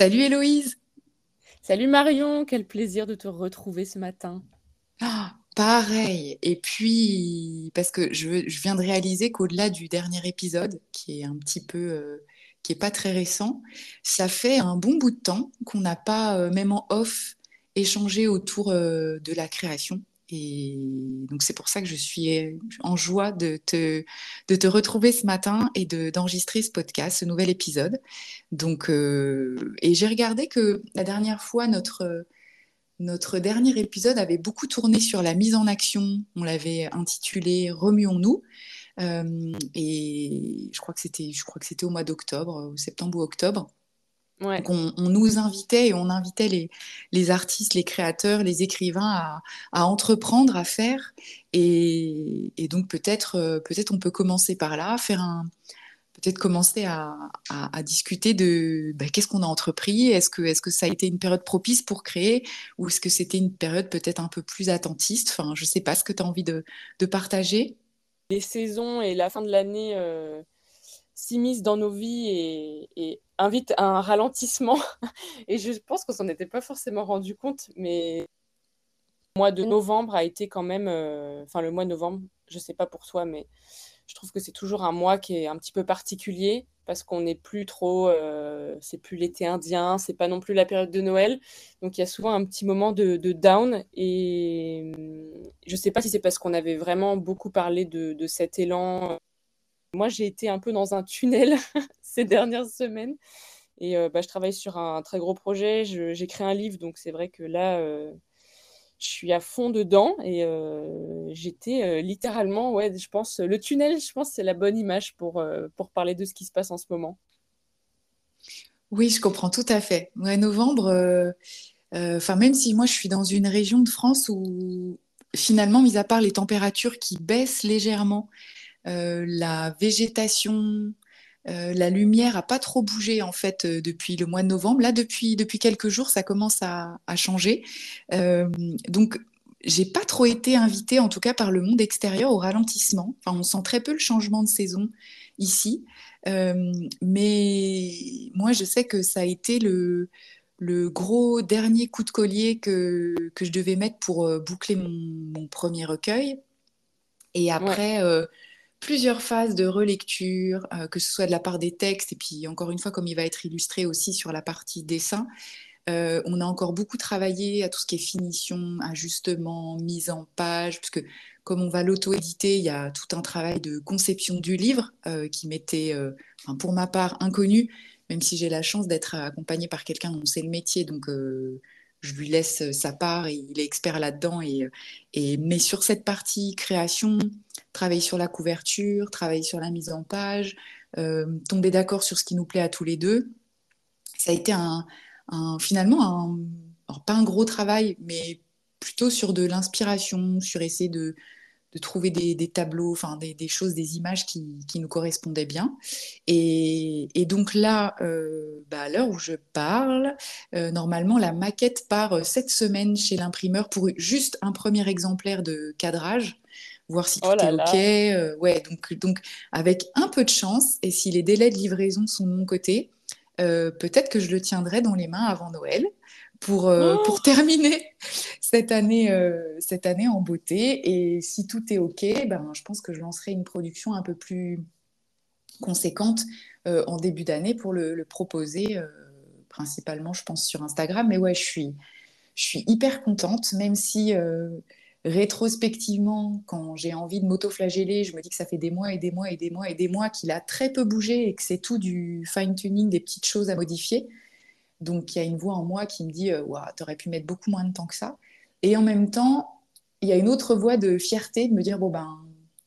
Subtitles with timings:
[0.00, 0.78] Salut Héloïse.
[1.60, 4.42] Salut Marion, quel plaisir de te retrouver ce matin.
[5.02, 6.38] Ah, pareil.
[6.40, 11.24] Et puis, parce que je, je viens de réaliser qu'au-delà du dernier épisode, qui est
[11.24, 12.24] un petit peu, euh,
[12.62, 13.60] qui est pas très récent,
[14.02, 17.36] ça fait un bon bout de temps qu'on n'a pas, euh, même en off,
[17.74, 20.00] échangé autour euh, de la création.
[20.30, 20.76] Et
[21.28, 24.04] donc c'est pour ça que je suis en joie de te,
[24.48, 28.00] de te retrouver ce matin et de, d'enregistrer ce podcast, ce nouvel épisode.
[28.52, 32.26] Donc, euh, et j'ai regardé que la dernière fois, notre,
[32.98, 36.22] notre dernier épisode avait beaucoup tourné sur la mise en action.
[36.36, 38.42] On l'avait intitulé Remuons-nous.
[39.00, 43.70] Euh, et je crois que c'était au mois d'octobre, septembre ou octobre.
[44.40, 46.70] Donc on, nous invitait et on invitait les,
[47.12, 51.12] les, artistes, les créateurs, les écrivains à, à entreprendre, à faire.
[51.52, 55.44] Et, et donc peut-être euh, peut-être on peut commencer par là, faire un
[56.20, 57.16] peut-être commencer à,
[57.48, 60.88] à, à, discuter de bah, qu'est-ce qu'on a entrepris, est-ce que, est que ça a
[60.88, 62.46] été une période propice pour créer?
[62.78, 65.30] Ou est-ce que c'était une période peut-être un peu plus attentiste?
[65.30, 66.64] Enfin, je ne sais pas ce que tu as envie de,
[66.98, 67.76] de, partager.
[68.30, 70.42] Les saisons et la fin de l'année euh,
[71.20, 74.78] s'immiscent dans nos vies et, et invite à un ralentissement.
[75.48, 78.26] Et je pense qu'on s'en était pas forcément rendu compte, mais
[79.36, 82.58] le mois de novembre a été quand même, euh, enfin le mois de novembre, je
[82.58, 83.46] sais pas pour toi, mais
[84.06, 87.20] je trouve que c'est toujours un mois qui est un petit peu particulier parce qu'on
[87.20, 91.00] n'est plus trop, euh, c'est plus l'été indien, c'est pas non plus la période de
[91.00, 91.38] Noël,
[91.82, 94.90] donc il y a souvent un petit moment de, down et
[95.66, 99.20] je sais pas si c'est parce qu'on avait vraiment beaucoup parlé de cet élan
[99.94, 101.56] moi, j'ai été un peu dans un tunnel
[102.02, 103.16] ces dernières semaines.
[103.78, 105.84] Et euh, bah, je travaille sur un très gros projet.
[105.84, 108.12] J'écris un livre, donc c'est vrai que là, euh,
[108.98, 110.14] je suis à fond dedans.
[110.22, 115.16] Et euh, j'étais littéralement, ouais, je pense, le tunnel, je pense, c'est la bonne image
[115.16, 115.42] pour,
[115.76, 117.18] pour parler de ce qui se passe en ce moment.
[118.90, 120.10] Oui, je comprends tout à fait.
[120.16, 121.34] Ouais, novembre,
[121.92, 124.98] enfin, même si moi, je suis dans une région de France où,
[125.34, 128.28] finalement, mis à part les températures qui baissent légèrement,
[128.84, 130.92] la végétation,
[131.48, 134.80] euh, la lumière a pas trop bougé en fait euh, depuis le mois de novembre.
[134.80, 137.64] Là, depuis, depuis quelques jours, ça commence à, à changer.
[138.12, 138.48] Euh,
[138.88, 139.18] donc,
[139.64, 143.14] j'ai pas trop été invitée, en tout cas par le monde extérieur, au ralentissement.
[143.20, 144.88] Enfin, on sent très peu le changement de saison
[145.38, 145.84] ici.
[146.26, 147.90] Euh, mais
[148.34, 150.08] moi, je sais que ça a été le,
[150.58, 155.46] le gros dernier coup de collier que, que je devais mettre pour boucler mon, mon
[155.46, 156.40] premier recueil.
[157.34, 158.26] Et après, ouais
[158.80, 162.48] plusieurs phases de relecture, euh, que ce soit de la part des textes, et puis
[162.48, 165.26] encore une fois, comme il va être illustré aussi sur la partie dessin,
[165.88, 170.26] euh, on a encore beaucoup travaillé à tout ce qui est finition, ajustement, mise en
[170.36, 171.04] page, puisque
[171.44, 175.28] comme on va l'auto-éditer, il y a tout un travail de conception du livre euh,
[175.28, 175.94] qui m'était,
[176.44, 177.72] enfin, pour ma part, inconnu,
[178.08, 181.06] même si j'ai la chance d'être accompagnée par quelqu'un dont c'est le métier, donc
[182.00, 184.40] je lui laisse sa part et il est expert là-dedans.
[184.40, 184.68] Et,
[185.12, 187.18] et, mais sur cette partie création,
[187.72, 190.56] travailler sur la couverture, travailler sur la mise en page,
[190.98, 193.30] euh, tomber d'accord sur ce qui nous plaît à tous les deux.
[194.16, 194.86] Ça a été un,
[195.60, 196.38] finalement
[196.88, 198.40] un, pas un gros travail, mais
[198.80, 201.14] plutôt sur de l'inspiration, sur essayer de,
[201.72, 205.46] de trouver des, des tableaux, enfin des, des, choses, des images qui, qui nous correspondaient
[205.46, 205.76] bien.
[206.26, 210.16] Et, et donc là, euh, bah à l'heure où je parle,
[210.54, 215.42] euh, normalement la maquette part euh, cette semaine chez l'imprimeur pour juste un premier exemplaire
[215.42, 216.40] de cadrage
[216.88, 217.74] voir si tout oh est OK.
[217.74, 219.20] Euh, ouais, donc, donc
[219.52, 222.90] avec un peu de chance, et si les délais de livraison sont de mon côté,
[223.38, 225.86] peut-être que je le tiendrai dans les mains avant Noël
[226.40, 227.84] pour, euh, oh pour terminer
[228.40, 230.90] cette année, euh, cette année en beauté.
[230.90, 234.14] Et si tout est OK, ben, je pense que je lancerai une production un peu
[234.14, 234.64] plus
[235.60, 236.22] conséquente
[236.66, 238.78] euh, en début d'année pour le, le proposer,
[239.48, 241.06] principalement, je pense, sur Instagram.
[241.08, 241.74] Mais ouais, je suis,
[242.34, 244.14] je suis hyper contente, même si
[245.04, 248.98] rétrospectivement, quand j'ai envie de m'auto-flageller, je me dis que ça fait des mois et
[248.98, 251.42] des mois et des mois et des mois qu'il a très peu bougé et que
[251.42, 254.08] c'est tout du fine-tuning, des petites choses à modifier.
[254.80, 256.44] Donc il y a une voix en moi qui me dit euh,
[256.76, 258.16] tu aurais pu mettre beaucoup moins de temps que ça.
[258.62, 259.60] Et en même temps,
[260.00, 262.18] il y a une autre voix de fierté de me dire bon ben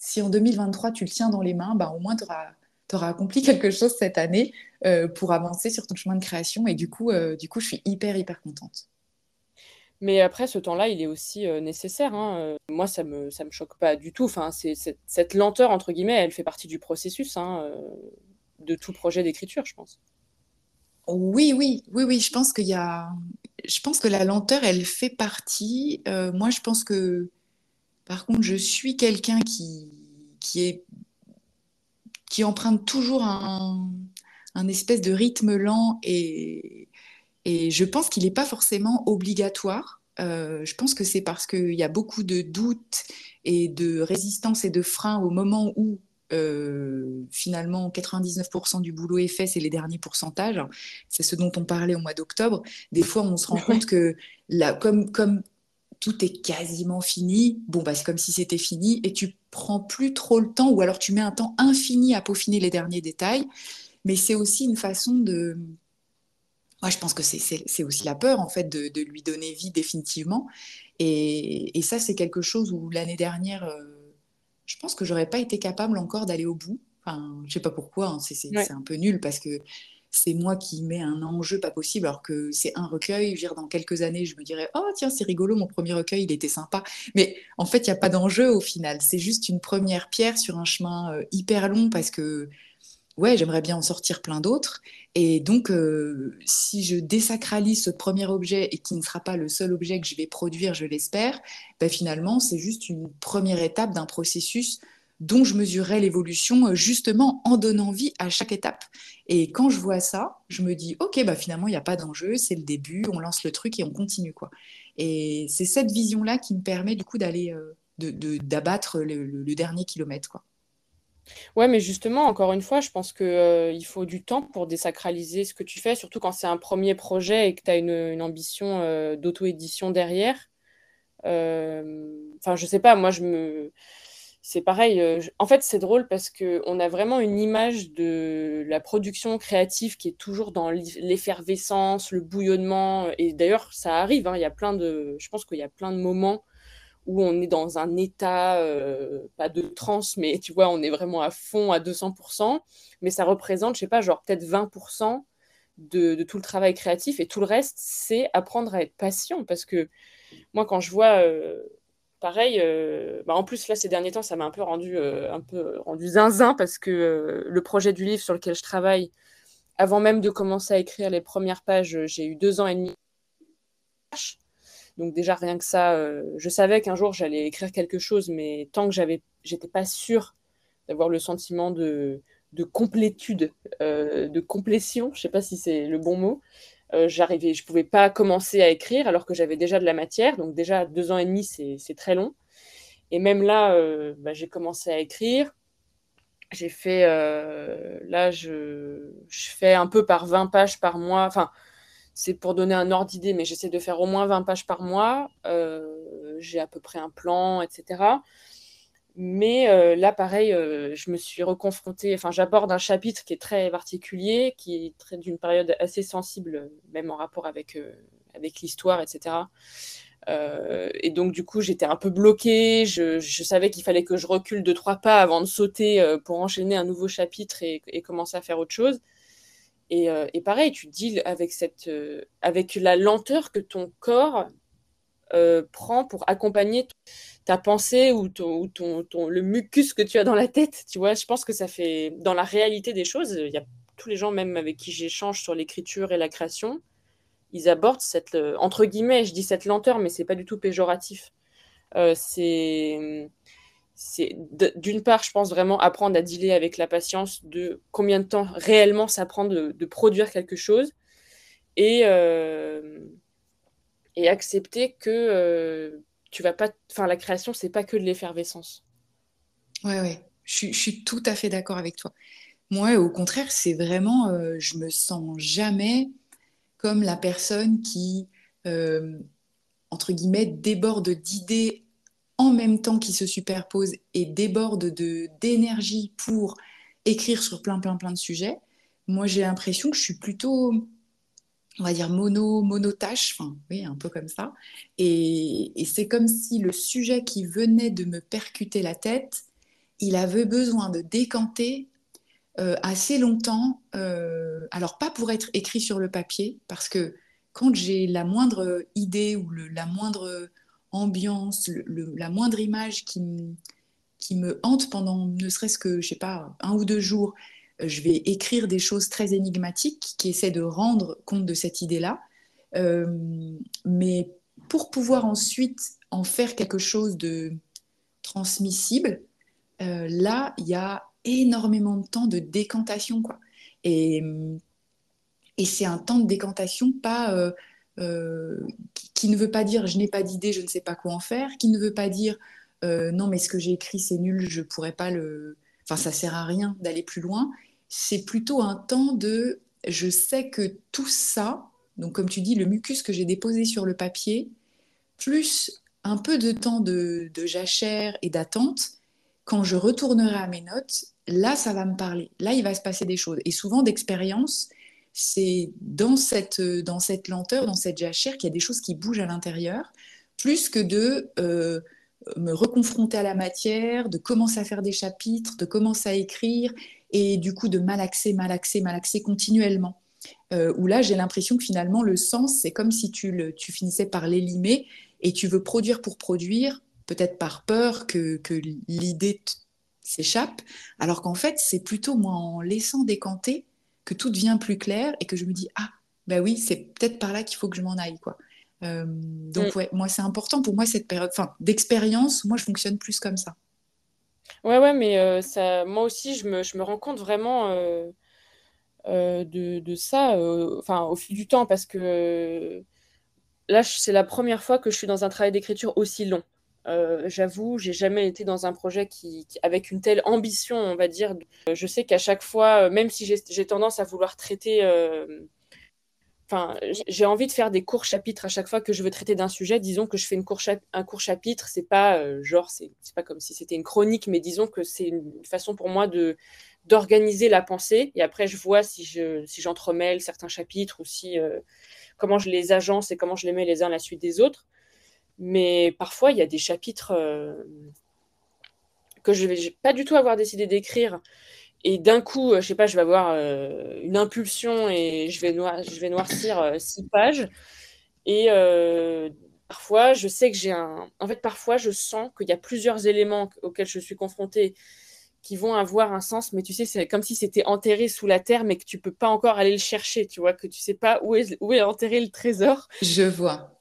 [0.04, 3.42] si en 2023 tu le tiens dans les mains, ben, au moins tu auras, accompli
[3.42, 4.54] quelque chose cette année
[4.86, 6.68] euh, pour avancer sur ton chemin de création.
[6.68, 8.90] Et du coup, euh, du coup, je suis hyper hyper contente.
[10.02, 12.14] Mais après, ce temps-là, il est aussi euh, nécessaire.
[12.14, 12.58] Hein.
[12.70, 14.26] Moi, ça me, ça me choque pas du tout.
[14.26, 17.72] Enfin, c'est, cette lenteur, entre guillemets, elle fait partie du processus hein,
[18.60, 20.00] de tout projet d'écriture, je pense.
[21.08, 22.20] Oui, oui, oui, oui.
[22.20, 23.10] Je pense qu'il y a.
[23.66, 26.02] Je pense que la lenteur, elle fait partie.
[26.08, 27.30] Euh, moi, je pense que,
[28.06, 29.90] par contre, je suis quelqu'un qui,
[30.40, 30.86] qui est
[32.30, 33.90] qui emprunte toujours un,
[34.56, 36.88] un espèce de rythme lent et
[37.46, 40.02] Et je pense qu'il n'est pas forcément obligatoire.
[40.22, 43.06] Euh, je pense que c'est parce qu'il y a beaucoup de doutes
[43.46, 46.00] et de résistance et de freins au moment où
[46.32, 50.62] euh, finalement 99% du boulot est fait, c'est les derniers pourcentages.
[51.10, 52.64] C'est ce dont on parlait au mois d'octobre.
[52.92, 54.16] Des fois, on se rend compte que
[54.50, 55.44] là, comme, comme
[56.00, 60.14] tout est quasiment fini, bon, bah, c'est comme si c'était fini et tu prends plus
[60.14, 63.46] trop le temps ou alors tu mets un temps infini à peaufiner les derniers détails.
[64.06, 65.58] Mais c'est aussi une façon de,
[66.84, 70.48] moi, je pense que c'est aussi la peur, en fait, de, lui donner vie définitivement.
[71.00, 74.03] Et, ça, c'est quelque chose où l'année dernière, euh,
[74.66, 76.80] je pense que j'aurais pas été capable encore d'aller au bout.
[77.06, 79.60] Enfin, je sais pas pourquoi, hein, c'est un peu nul parce que
[80.14, 83.30] c'est moi qui mets un enjeu pas possible, alors que c'est un recueil.
[83.30, 85.94] Je veux dire, dans quelques années, je me dirais, oh tiens, c'est rigolo, mon premier
[85.94, 86.84] recueil, il était sympa.
[87.16, 89.00] Mais en fait, il n'y a pas d'enjeu au final.
[89.02, 92.50] C'est juste une première pierre sur un chemin euh, hyper long parce que
[93.18, 94.82] ouais, j'aimerais bien en sortir plein d'autres.
[95.16, 99.50] Et donc, euh, si je désacralise ce premier objet et qui ne sera pas le
[99.50, 101.40] seul objet que je vais produire, je l'espère,
[101.80, 104.80] ben finalement, c'est juste une première étape d'un processus
[105.20, 108.84] dont je mesurerai l'évolution euh, justement en donnant vie à chaque étape.
[109.28, 111.96] Et quand je vois ça, je me dis, OK, bah finalement, il n'y a pas
[111.96, 114.34] d'enjeu, c'est le début, on lance le truc et on continue.
[114.34, 114.50] quoi.
[114.98, 119.86] Et c'est cette vision-là qui me permet du coup d'aller, euh, d'abattre le, le, dernier
[119.86, 120.30] kilomètre.
[120.30, 120.44] quoi.
[121.56, 125.46] Ouais, mais justement, encore une fois, je pense qu'il euh, faut du temps pour désacraliser
[125.46, 128.22] ce que tu fais, surtout quand c'est un premier projet et que tu as une,
[128.22, 130.38] ambition euh, d'auto-édition derrière.
[131.26, 133.74] Euh, enfin, je sais pas, moi, je me.
[134.46, 135.02] C'est pareil.
[135.40, 140.10] En fait, c'est drôle parce qu'on a vraiment une image de la production créative qui
[140.10, 143.08] est toujours dans l'effervescence, le bouillonnement.
[143.18, 144.28] Et d'ailleurs, ça arrive.
[144.28, 145.16] Hein, il y a plein de.
[145.20, 146.44] Je pense qu'il y a plein de moments
[147.06, 150.90] où on est dans un état, euh, pas de transe, mais tu vois, on est
[150.90, 152.62] vraiment à fond, à 200%,
[153.02, 155.26] mais ça représente, je sais pas, genre peut-être 20%
[155.78, 159.66] de, tout le travail créatif, et tout le reste, c'est apprendre à être patient, parce
[159.66, 159.90] que
[160.54, 161.64] moi, quand je vois, euh,
[162.20, 165.42] pareil, euh, bah en plus, là, ces derniers temps, ça m'a un peu rendu, un
[165.42, 169.12] peu rendu zinzin, parce que le projet du livre sur lequel je travaille,
[169.78, 172.96] avant même de commencer à écrire les premières pages, j'ai eu deux ans et demi
[174.98, 178.70] donc déjà rien que ça, euh, je savais qu'un jour j'allais écrire quelque chose, mais
[178.72, 180.36] tant que j'avais, j'étais pas sûre
[180.88, 182.22] d'avoir le sentiment de,
[182.54, 183.52] de complétude,
[183.82, 186.42] euh, de complétion, je sais pas si c'est le bon mot.
[186.94, 190.38] Euh, j'arrivais, je pouvais pas commencer à écrire alors que j'avais déjà de la matière,
[190.38, 192.36] donc déjà deux ans et demi c'est très long.
[193.10, 193.76] Et même là,
[194.18, 195.54] bah, j'ai commencé à écrire.
[196.52, 201.26] J'ai fait, là, je, je, fais un peu par 20 pages par mois.
[201.26, 201.52] Enfin,
[202.14, 204.82] c'est pour donner un ordre d'idée, mais j'essaie de faire au moins 20 pages par
[204.82, 205.30] mois.
[205.46, 208.04] Euh, j'ai à peu près un plan, etc.
[209.16, 213.42] Mais euh, là, pareil, euh, je me suis reconfrontée, enfin, j'aborde un chapitre qui est
[213.42, 217.80] très particulier, qui traite d'une période assez sensible, même en rapport avec,
[218.36, 219.36] avec l'histoire, etc.
[220.28, 222.86] et donc, du coup, j'étais un peu bloquée.
[222.86, 226.76] Je, savais qu'il fallait que je recule deux, trois pas avant de sauter pour enchaîner
[226.76, 229.00] un nouveau chapitre et commencer à faire autre chose.
[229.94, 234.48] Euh, et, pareil, tu deals avec, cette, euh, avec la lenteur que ton corps
[235.34, 236.88] euh, prend pour accompagner
[237.46, 238.70] ta pensée ou, ton,
[239.28, 240.86] le mucus que tu as dans la tête.
[240.90, 243.66] Tu vois, je pense que ça fait, dans la réalité des choses, il y a
[243.98, 246.82] tous les gens, même avec qui j'échange sur l'écriture et la création,
[247.52, 251.32] ils abordent cette, entre guillemets, je dis cette lenteur, mais c'est pas du tout péjoratif.
[252.16, 253.30] c'est
[253.96, 254.36] c'est
[254.76, 258.48] d'une part, je pense vraiment apprendre à dealer avec la patience de combien de temps
[258.56, 260.92] réellement ça prend de, produire quelque chose
[261.76, 263.00] et, euh,
[264.18, 266.72] accepter que euh, tu vas pas.
[266.92, 268.84] Enfin, la création, c'est pas que de l'effervescence.
[269.84, 272.14] Ouais, ouais, je, suis tout à fait d'accord avec toi.
[272.72, 276.10] Moi, au contraire, c'est vraiment, euh, je me sens jamais
[276.78, 278.28] comme la personne qui,
[279.92, 281.83] entre guillemets, déborde d'idées
[282.38, 286.56] en même temps qui se superposent et débordent de, d'énergie pour
[287.06, 288.58] écrire sur plein, plein, plein de sujets,
[289.08, 290.74] moi j'ai l'impression que je suis plutôt,
[291.80, 293.38] on va dire, mono, monotache,
[293.70, 294.54] oui, un peu comme ça.
[294.98, 299.44] Et, c'est comme si le sujet qui venait de me percuter la tête,
[300.00, 301.90] il avait besoin de décanter
[302.60, 303.82] euh, assez longtemps.
[303.96, 307.16] Euh, alors, pas pour être écrit sur le papier, parce que
[307.52, 310.50] quand j'ai la moindre idée ou la moindre
[310.94, 313.22] ambiance, la moindre image qui,
[314.18, 317.34] qui me hante pendant ne serait-ce que, je sais pas, un ou deux jours,
[317.82, 321.82] euh, je vais écrire des choses très énigmatiques qui essaient de rendre compte de cette
[321.82, 322.22] idée-là.
[322.76, 323.06] Euh,
[323.84, 324.30] mais
[324.70, 327.52] pour pouvoir ensuite en faire quelque chose de
[328.22, 329.22] transmissible,
[329.82, 333.22] euh, là, il y a énormément de temps de décantation.
[333.22, 333.40] Quoi.
[333.84, 334.24] Et,
[335.58, 337.54] Et c'est un temps de décantation pas
[338.00, 338.60] euh,
[339.14, 341.20] qui, ne veut pas dire je n'ai pas d'idée, je ne sais pas quoi en
[341.20, 342.38] faire, qui ne veut pas dire
[342.84, 346.12] euh, non mais ce que j'ai écrit c'est nul, je pourrais pas le, enfin ça
[346.12, 347.52] sert à rien d'aller plus loin.
[347.90, 351.66] C'est plutôt un temps de je sais que tout ça,
[351.98, 354.50] donc comme tu dis le mucus que j'ai déposé sur le papier,
[355.18, 358.94] plus un peu de temps de, de jachère et d'attente,
[359.46, 362.32] quand je retournerai à mes notes, là, ça va me parler.
[362.40, 363.40] Là, il va se passer des choses.
[363.46, 364.70] Et souvent, d'expérience,
[365.14, 368.96] c'est dans cette, dans cette lenteur, dans cette jachère, qu'il y a des choses qui
[368.96, 369.94] bougent à l'intérieur,
[370.38, 371.80] plus que de euh,
[372.36, 376.74] me reconfronter à la matière, de commencer à faire des chapitres, de commencer à écrire,
[377.12, 380.02] et du coup de malaxer, malaxer, malaxer continuellement.
[380.52, 384.06] Euh, où là, j'ai l'impression que finalement, le sens, c'est comme si tu, tu finissais
[384.06, 384.88] par l'élimer
[385.22, 388.56] et tu veux produire pour produire, peut-être par peur que, que
[388.88, 389.42] l'idée
[390.02, 390.62] s'échappe,
[390.98, 393.66] alors qu'en fait, c'est plutôt moi en laissant décanter
[394.06, 395.90] que tout devient plus clair et que je me dis ah
[396.28, 398.38] ben oui, c'est peut-être par là qu'il faut que je m'en aille quoi.
[398.84, 399.78] Euh, donc mm.
[399.78, 403.38] ouais, moi c'est important pour moi cette période, enfin d'expérience, moi je fonctionne plus comme
[403.38, 403.56] ça.
[404.64, 408.12] Ouais ouais, mais euh, ça, moi aussi je me, je me rends compte vraiment euh,
[409.06, 410.38] de, de, ça,
[410.78, 412.84] enfin au fil du temps parce que
[413.70, 416.44] là c'est la première fois que je suis dans un travail d'écriture aussi long.
[416.88, 421.08] Euh, j'avoue, j'ai jamais été dans un projet qui, avec une telle ambition, on va
[421.08, 421.36] dire.
[421.72, 425.46] Je sais qu'à chaque fois, euh, même si j'ai tendance à vouloir traiter, euh,
[427.08, 429.48] j'ai envie de faire des courts chapitres à chaque fois que je veux traiter d'un
[429.48, 429.80] sujet.
[429.80, 430.62] Disons que je fais une court
[430.92, 434.68] un court chapitre, c'est pas genre, c'est pas comme si c'était une chronique, mais disons
[434.68, 436.38] que c'est une façon pour moi de
[436.86, 438.12] d'organiser la pensée.
[438.14, 441.38] Et après, je vois si je si j'entremêle certains chapitres ou si
[442.18, 444.40] comment je les agence et comment je les mets les uns à la suite des
[444.40, 444.68] autres.
[445.40, 447.54] Mais parfois, il y a des chapitres euh,
[449.24, 451.20] que je vais pas du tout avoir décidé d'écrire.
[451.84, 455.42] Et d'un coup, euh, je sais pas, je vais avoir euh, une impulsion et je
[455.42, 457.50] vais, je vais noircir six pages.
[458.26, 458.48] Et
[459.68, 461.10] parfois, je sais que j'ai un.
[461.20, 464.76] En fait, parfois, je sens qu'il y a plusieurs éléments auxquels je suis confrontée
[465.42, 468.40] qui vont avoir un sens, mais tu sais, c'est comme si c'était enterré sous la
[468.40, 470.94] terre, mais que tu peux pas encore aller le chercher, tu vois, que tu sais
[470.94, 472.88] pas où est, où est enterré le trésor.
[473.02, 473.73] Je vois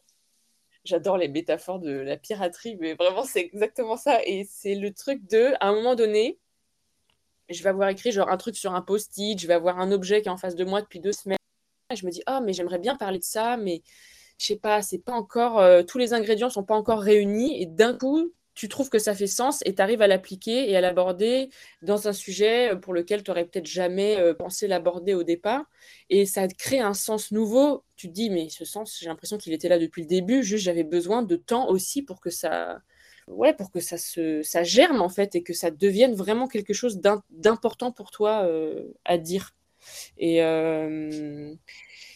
[0.84, 4.20] j'adore les métaphores de la piraterie, mais vraiment, c'est exactement ça.
[4.24, 6.38] Et c'est le truc de, à un moment donné,
[7.48, 10.22] je vais avoir écrit genre un truc sur un post-it, je vais avoir un objet
[10.22, 11.38] qui est en face de moi depuis deux semaines.
[11.90, 13.82] Et je me dis, oh, mais j'aimerais bien parler de ça, mais
[14.38, 17.60] je sais pas, c'est pas encore, euh, tous les ingrédients sont pas encore réunis.
[17.62, 20.76] Et d'un coup, tu trouves que ça fait sens et tu arrives à l'appliquer et
[20.76, 21.48] à l'aborder
[21.80, 25.64] dans un sujet pour lequel tu n'aurais peut-être jamais euh, pensé l'aborder au départ.
[26.10, 27.84] Et ça crée un sens nouveau.
[27.96, 30.64] Tu te dis, mais ce sens, j'ai l'impression qu'il était là depuis le début, juste
[30.64, 32.82] j'avais besoin de temps aussi pour que ça,
[33.26, 36.74] ouais, pour que ça, se, ça germe en fait et que ça devienne vraiment quelque
[36.74, 39.54] chose d'important pour toi euh, à dire.
[40.18, 41.54] Et, euh,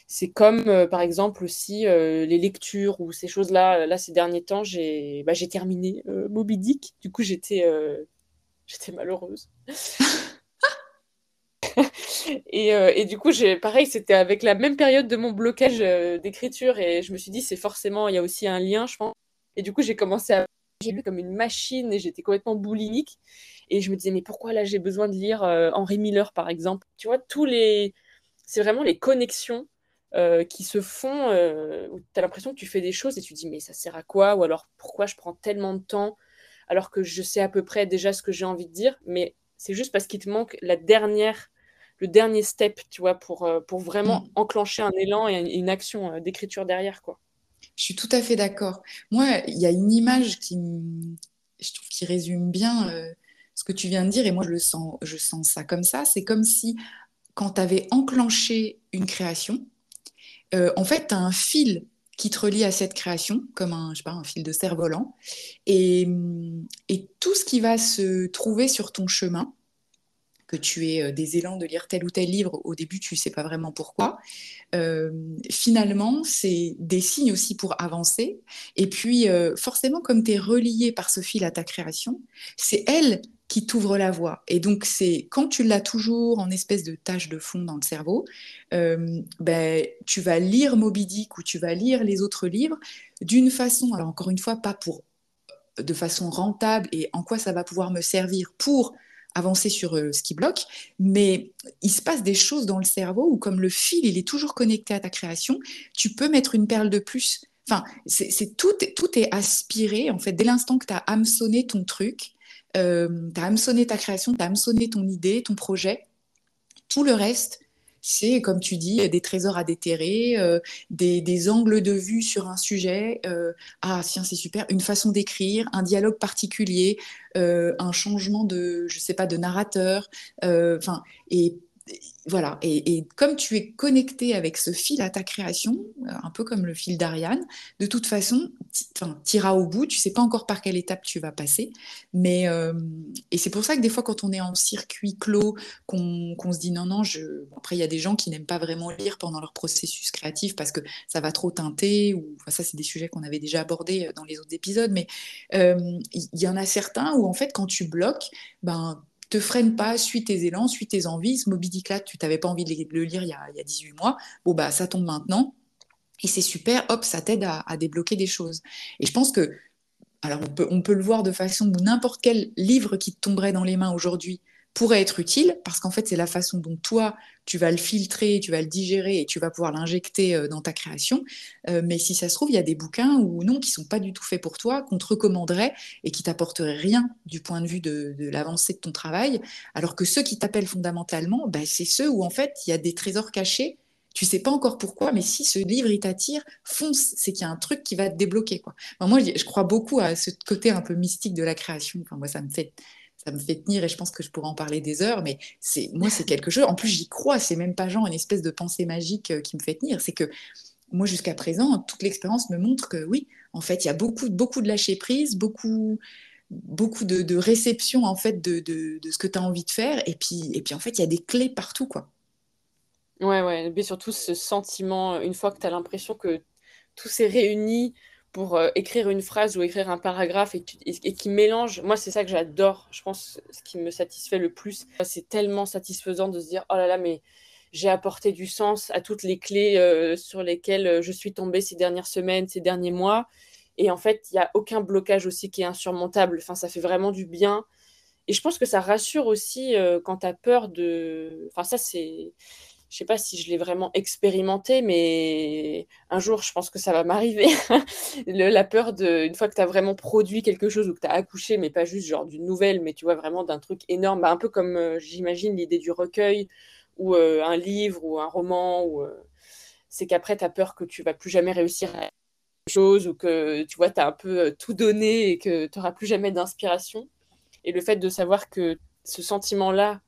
[0.07, 3.87] c'est comme, euh, par exemple, aussi euh, les lectures ou ces choses-là.
[3.87, 6.95] Là, ces derniers temps, j'ai bah, terminé euh, Moby Dick.
[7.01, 7.65] Du coup, j'étais
[8.95, 9.49] malheureuse.
[12.47, 15.79] et, et, du coup, pareil, c'était avec la même période de mon blocage
[16.21, 16.79] d'écriture.
[16.79, 19.15] Et je me suis dit, c'est forcément, il y a aussi un lien, je pense.
[19.57, 20.47] Et du coup, j'ai commencé à.
[20.83, 23.19] J'ai lu comme une machine et j'étais complètement boulimique.
[23.71, 26.87] Et je me disais, mais pourquoi là, j'ai besoin de lire Henri Miller, par exemple?
[26.97, 27.95] Tu vois, tous les.
[28.47, 29.67] C'est vraiment les connexions
[30.17, 33.21] euh, qui se font, euh, où tu as l'impression que tu fais des choses et
[33.21, 34.35] tu dis mais ça sert à quoi?
[34.35, 36.17] Ou alors pourquoi je prends tellement de temps?
[36.69, 39.35] Alors que je sais à peu près déjà ce que j'ai envie de dire, mais
[39.59, 41.51] c'est juste parce qu'il te manque la dernière,
[41.99, 44.29] le dernier step, tu vois, pour, euh, pour vraiment mm.
[44.37, 47.21] enclencher un élan et une action d'écriture derrière, quoi.
[47.75, 48.83] Je suis tout à fait d'accord.
[49.11, 50.57] Moi, il y a une image qui,
[51.61, 52.91] je trouve, qui résume bien
[53.55, 55.83] ce que tu viens de dire, et moi, je le sens, je sens ça comme
[55.83, 56.07] ça.
[56.07, 56.77] C'est comme si,
[57.35, 59.67] quand tu avais enclenché une création,
[60.55, 61.87] euh, en fait, tu as un fil
[62.17, 65.15] qui te relie à cette création, comme un, je sais pas, un fil de cerf-volant.
[65.67, 66.09] Et,
[66.89, 69.53] et, tout ce qui va se trouver sur ton chemin,
[70.47, 73.15] que tu aies euh, des élans de lire tel ou tel livre, au début, tu
[73.15, 74.19] ne sais pas vraiment pourquoi.
[74.75, 75.11] Euh,
[75.51, 78.41] finalement, c'est des signes aussi pour avancer.
[78.77, 79.27] Et puis,
[79.57, 82.23] forcément, comme tu es relié par ce fil à ta création,
[82.57, 84.43] c'est elle qui t'ouvre la voie.
[84.49, 87.83] Et donc, c'est quand tu l'as toujours en espèce de tâche de fond dans le
[87.83, 88.25] cerveau,
[88.75, 92.79] euh, ben, tu vas lire Moby Dick ou tu vas lire les autres livres
[93.21, 95.03] d'une façon, alors encore une fois, pas pour
[95.79, 98.95] de façon rentable et en quoi ça va pouvoir me servir pour
[99.35, 100.65] avancer sur euh, ce qui bloque,
[100.99, 104.27] mais il se passe des choses dans le cerveau où comme le fil, il est
[104.27, 105.59] toujours connecté à ta création,
[105.93, 107.43] tu peux mettre une perle de plus.
[107.69, 111.85] Enfin, c'est tout, tout est aspiré, en fait, dès l'instant que tu as hameçonné ton
[111.85, 112.36] truc,
[112.77, 116.05] euh, tu as hameçonné ta création, tu as hameçonné ton idée, ton projet.
[116.89, 117.61] Tout le reste,
[118.09, 122.57] c'est, comme tu dis, des trésors à déterrer, euh, des, angles de vue sur un
[122.57, 123.21] sujet.
[123.27, 123.53] Euh,
[123.83, 124.65] ah, tiens, c'est super.
[124.69, 126.99] Une façon d'écrire, un dialogue particulier,
[127.37, 130.09] euh, un changement de, je sais pas, de narrateur.
[130.45, 131.03] Enfin,
[131.33, 131.59] et
[132.27, 136.43] voilà, et, comme tu es connecté avec ce fil à ta création, euh, un peu
[136.43, 137.47] comme le fil d'Ariane,
[137.79, 138.51] de toute façon,
[139.25, 141.71] tu iras au bout, tu sais pas encore par quelle étape tu vas passer,
[142.13, 142.73] mais euh,
[143.31, 146.59] et c'est pour ça que des fois quand on est en circuit clos, qu'on se
[146.59, 147.45] dit non non, je...
[147.57, 150.57] après il y a des gens qui n'aiment pas vraiment lire pendant leur processus créatif
[150.57, 153.61] parce que ça va trop teinter, ou enfin, ça c'est des sujets qu'on avait déjà
[153.61, 155.07] abordés euh, dans les autres épisodes, mais
[155.53, 158.31] il y, en a certains où en fait quand tu bloques,
[158.65, 161.39] ben te freine pas, suis tes élans, suis tes envies.
[161.39, 163.93] Ce Moby Dick là, tu n'avais pas envie de le lire il y, a, 18
[164.01, 164.17] mois.
[164.45, 165.55] Bon, bah, ça tombe maintenant.
[166.23, 168.63] Et c'est super, hop, ça t'aide à, débloquer des choses.
[169.01, 169.53] Et je pense que,
[170.23, 173.21] alors on peut, on peut le voir de façon où n'importe quel livre qui te
[173.21, 174.41] tomberait dans les mains aujourd'hui
[174.77, 177.17] pourrait être utile, parce qu'en fait, c'est la façon dont toi,
[177.47, 180.61] tu vas le filtrer, tu vas le digérer et tu vas pouvoir l'injecter euh, dans
[180.61, 181.25] ta création.
[181.71, 183.87] Euh, mais si ça se trouve, il y a des bouquins ou non qui sont
[183.87, 185.73] pas du tout faits pour toi, qu'on te recommanderait
[186.05, 189.41] et qui t'apporteraient rien du point de vue de, l'avancée de ton travail,
[189.75, 192.79] alors que ceux qui t'appellent fondamentalement, bah, c'est ceux où en fait, il y a
[192.79, 193.79] des trésors cachés
[194.13, 197.45] tu sais pas encore pourquoi, mais si ce livre il t'attire, fonce, c'est qu'il y
[197.45, 198.61] a un truc qui va te débloquer.
[198.61, 198.75] Quoi.
[199.03, 202.01] moi, je, crois beaucoup à ce côté un peu mystique de la création.
[202.03, 202.73] Enfin, moi, ça me fait
[203.27, 205.39] ça me fait tenir et je pense que je pourrais en parler des heures, mais
[205.59, 206.65] c'est moi, c'est quelque chose.
[206.65, 209.57] En plus, j'y crois, c'est même pas genre une espèce de pensée magique euh, qui
[209.57, 210.01] me fait tenir.
[210.01, 210.31] C'est que
[210.93, 214.31] moi, jusqu'à présent, toute l'expérience me montre que oui, en fait, il y a beaucoup,
[214.31, 215.99] beaucoup de lâcher prise, beaucoup,
[216.51, 218.63] beaucoup de, réception en fait de,
[219.11, 221.05] ce que tu as envie de faire, et puis, et puis en fait, il y
[221.05, 222.13] a des clés partout, quoi.
[223.21, 226.43] Ouais, ouais, mais surtout ce sentiment, une fois que tu as l'impression que
[226.95, 227.95] tout s'est réuni
[228.37, 231.81] pour euh, écrire une phrase ou écrire un paragraphe et, qui mélange.
[231.81, 232.87] Moi, c'est ça que j'adore.
[232.91, 234.87] Je pense ce qui me satisfait le plus.
[235.03, 237.23] C'est tellement satisfaisant de se dire oh là là, mais
[237.73, 241.63] j'ai apporté du sens à toutes les clés euh, sur lesquelles euh, je suis tombée
[241.63, 243.27] ces dernières semaines, ces derniers mois.
[243.79, 246.37] Et en fait, il n'y a aucun blocage aussi qui est insurmontable.
[246.43, 247.65] Enfin, ça fait vraiment du bien.
[248.29, 251.49] Et je pense que ça rassure aussi quand tu as peur de.
[251.53, 252.35] Enfin, ça, c'est
[252.89, 256.93] je sais pas si je l'ai vraiment expérimenté, mais un jour, je pense que ça
[256.93, 257.47] va m'arriver.
[258.27, 261.07] la peur de, une fois que tu as vraiment produit quelque chose ou que tu
[261.07, 264.31] as accouché, mais pas juste d'une nouvelle, mais tu vois vraiment d'un truc énorme, bah,
[264.31, 266.49] un peu comme euh, j'imagine l'idée du recueil
[266.97, 269.09] ou euh, un livre ou un roman, euh,
[269.89, 272.11] c'est qu'après, tu as peur que tu vas plus jamais réussir à quelque
[272.69, 275.93] chose ou que tu vois, tu as un peu tout donné et que tu n'auras
[275.93, 277.09] plus jamais d'inspiration.
[277.65, 280.01] Et le fait de savoir que ce sentiment-là,